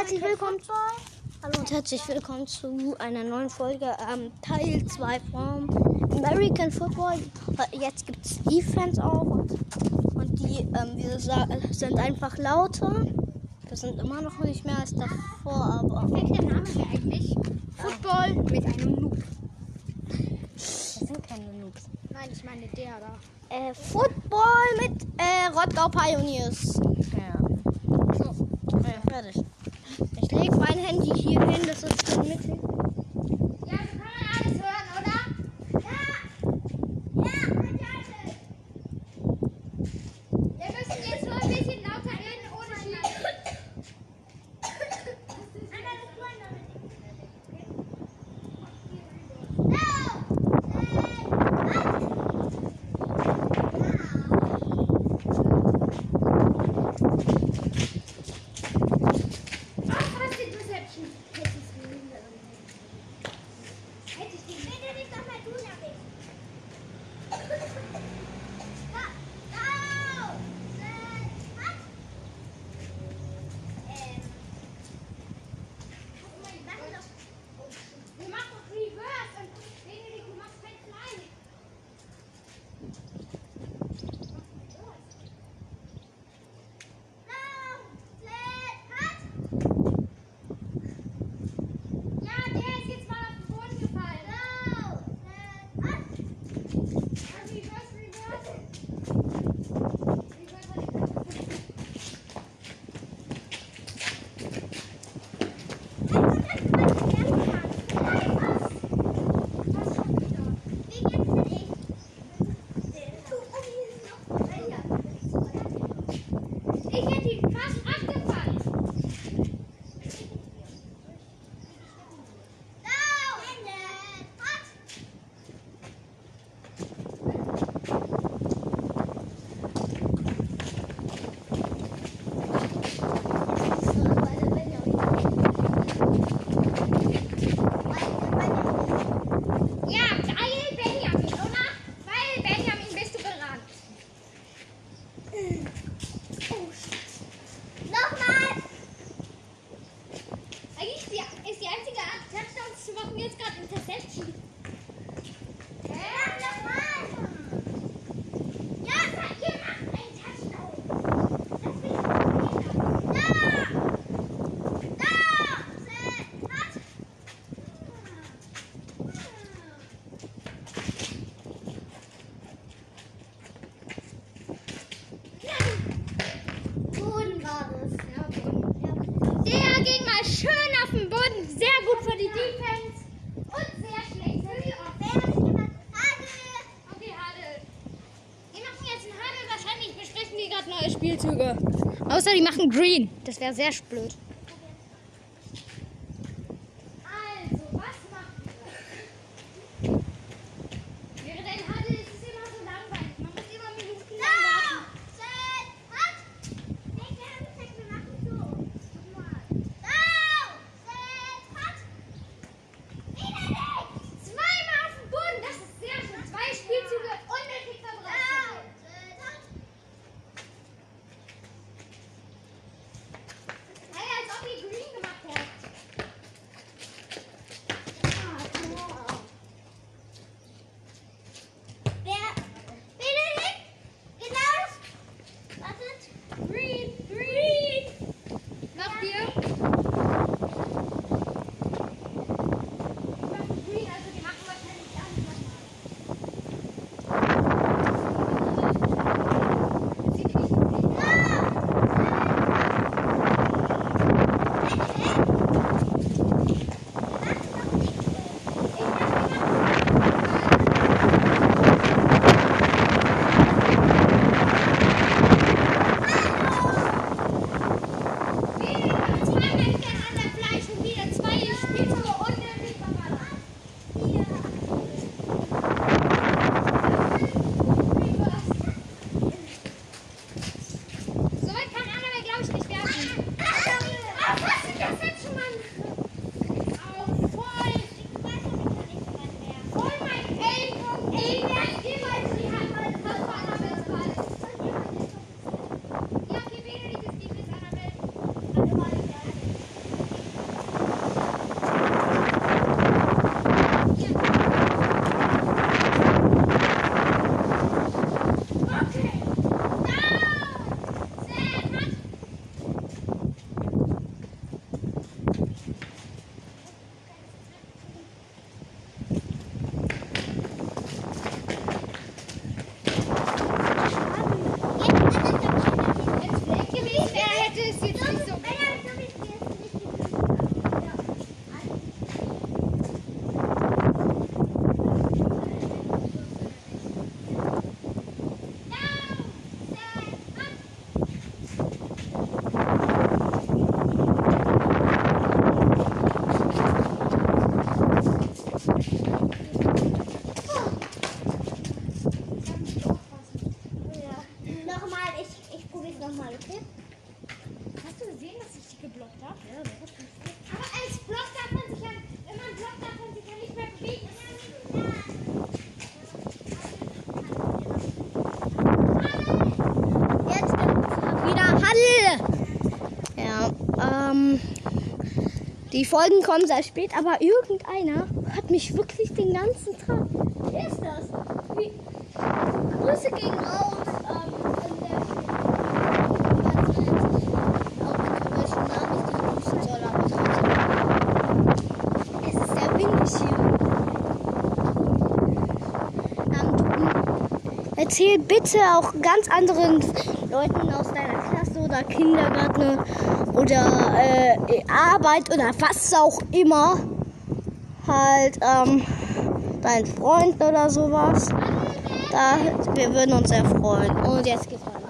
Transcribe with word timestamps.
herzlich 0.00 0.22
willkommen 0.22 0.62
zu. 0.62 0.72
Hallo 1.42 1.58
und 1.58 1.70
herzlich 1.70 2.08
willkommen 2.08 2.46
zu 2.46 2.96
einer 2.98 3.22
neuen 3.22 3.50
Folge 3.50 3.94
ähm, 4.10 4.32
Teil 4.40 4.82
2 4.86 5.20
vom 5.30 5.68
American 6.24 6.72
Football. 6.72 7.18
Jetzt 7.72 8.06
gibt 8.06 8.24
es 8.24 8.42
Defense 8.44 9.04
auch 9.04 9.26
und, 9.26 9.52
und 10.14 10.38
die 10.38 10.60
ähm, 10.60 10.96
wir 10.96 11.18
sind 11.74 11.98
einfach 11.98 12.38
lauter. 12.38 13.04
Wir 13.68 13.76
sind 13.76 14.00
immer 14.00 14.22
noch 14.22 14.38
nicht 14.38 14.64
mehr 14.64 14.78
als 14.78 14.94
davor, 14.94 15.80
aber. 15.80 16.10
Welcher 16.12 16.44
Name 16.44 16.62
ist 16.62 16.78
eigentlich? 16.78 17.36
Football 17.76 18.42
mit 18.50 18.64
einem 18.64 18.94
Noob. 18.94 19.18
Das 20.54 20.94
sind 20.94 21.28
keine 21.28 21.52
Noobs. 21.52 21.90
Nein, 22.08 22.30
ich 22.32 22.42
meine 22.42 22.66
der 22.68 23.00
da. 23.00 23.54
Äh, 23.54 23.74
Football 23.74 24.78
mit 24.80 25.02
äh, 25.18 25.52
Rottgau 25.54 25.90
Pioneers. 25.90 26.80
Ja. 27.12 28.14
So. 28.16 28.48
Ja, 28.72 29.10
fertig 29.10 29.44
leg 30.40 30.56
mein 30.58 30.78
Handy 30.78 31.12
hier 31.14 31.40
hin, 31.40 31.62
das 31.66 31.82
ist 31.82 32.16
in 32.16 32.28
Mitte. 32.28 32.69
ein 192.62 192.70
Green. 192.70 193.08
Das 193.24 193.40
wäre 193.40 193.54
sehr 193.54 193.70
blöd. 193.88 194.14
nochmal, 356.00 356.32
okay? 356.34 356.60
Hast 357.84 358.00
du 358.00 358.06
gesehen, 358.06 358.38
dass 358.38 358.56
ich 358.56 358.66
dich 358.68 358.80
geblockt 358.80 359.22
habe? 359.22 359.38
Ja, 359.52 359.62
das 359.62 359.72
ist 359.72 359.92
Aber 360.50 360.64
als 360.80 360.98
Block 361.06 361.28
darf 361.34 361.50
man 361.52 361.62
sich 361.74 361.84
ja, 361.84 361.90
wenn 362.26 362.36
man 362.36 362.50
blockt, 362.56 362.80
darf 362.80 362.96
man 362.98 363.10
sich 363.14 363.26
ja 363.28 363.36
nicht 363.36 363.54
mehr 363.54 363.70
bewegen. 363.78 364.08
Jetzt 370.30 370.54
wieder 371.26 371.48
Halle! 371.68 372.00
Ja, 373.16 373.38
ähm. 374.08 374.40
Die 375.72 375.84
Folgen 375.84 376.20
kommen 376.24 376.46
sehr 376.46 376.64
spät, 376.64 376.90
aber 376.98 377.20
irgendeiner 377.20 378.08
hat 378.34 378.50
mich 378.50 378.76
wirklich 378.76 379.14
den 379.14 379.32
ganzen 379.32 379.78
Tag. 379.78 380.08
Wer 380.50 380.66
ist 380.66 380.80
das? 380.80 381.12
Wie? 381.56 381.70
Grüße 382.82 383.10
gegen 383.10 383.38
Out. 383.38 383.89
erzähl 397.80 398.18
bitte 398.18 398.58
auch 398.76 398.92
ganz 399.00 399.28
anderen 399.30 399.80
Leuten 400.30 400.72
aus 400.72 400.88
deiner 400.88 401.18
Klasse 401.30 401.60
oder 401.60 401.82
Kindergarten 401.84 402.78
oder 403.34 403.66
äh, 403.98 404.62
Arbeit 404.68 405.32
oder 405.32 405.50
was 405.58 405.94
auch 405.94 406.20
immer 406.30 406.76
halt 407.86 408.38
ähm, 408.42 408.82
deinen 409.62 409.86
Freunden 409.86 410.42
oder 410.42 410.68
sowas. 410.68 411.28
Da, 412.10 412.36
wir 412.74 412.92
würden 412.92 413.14
uns 413.14 413.30
sehr 413.30 413.44
freuen. 413.44 413.96
Und 413.96 414.26
jetzt 414.26 414.48
geht's 414.48 414.66
weiter. 414.66 414.89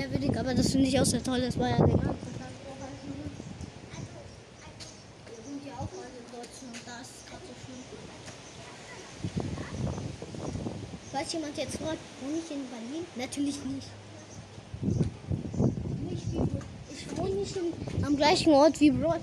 ehrwürdig, 0.00 0.38
aber 0.38 0.54
das 0.54 0.70
finde 0.72 0.86
ich 0.86 0.98
auch 0.98 1.04
sehr 1.04 1.22
toll, 1.22 1.40
das 1.40 1.58
war 1.58 1.68
ja 1.68 1.76
der 1.76 1.86
ganze 1.86 2.30
Falls 11.12 11.32
jemand 11.32 11.56
jetzt 11.58 11.76
fragt, 11.76 11.98
wohne 12.22 12.38
ich 12.38 12.50
in 12.50 12.62
Berlin? 12.70 13.04
Natürlich 13.16 13.56
nicht. 13.64 13.88
Ich 16.90 17.18
wohne 17.18 17.34
nicht 17.34 17.56
am 18.02 18.16
gleichen 18.16 18.52
Ort 18.52 18.80
wie 18.80 18.90
Brawl. 18.90 19.20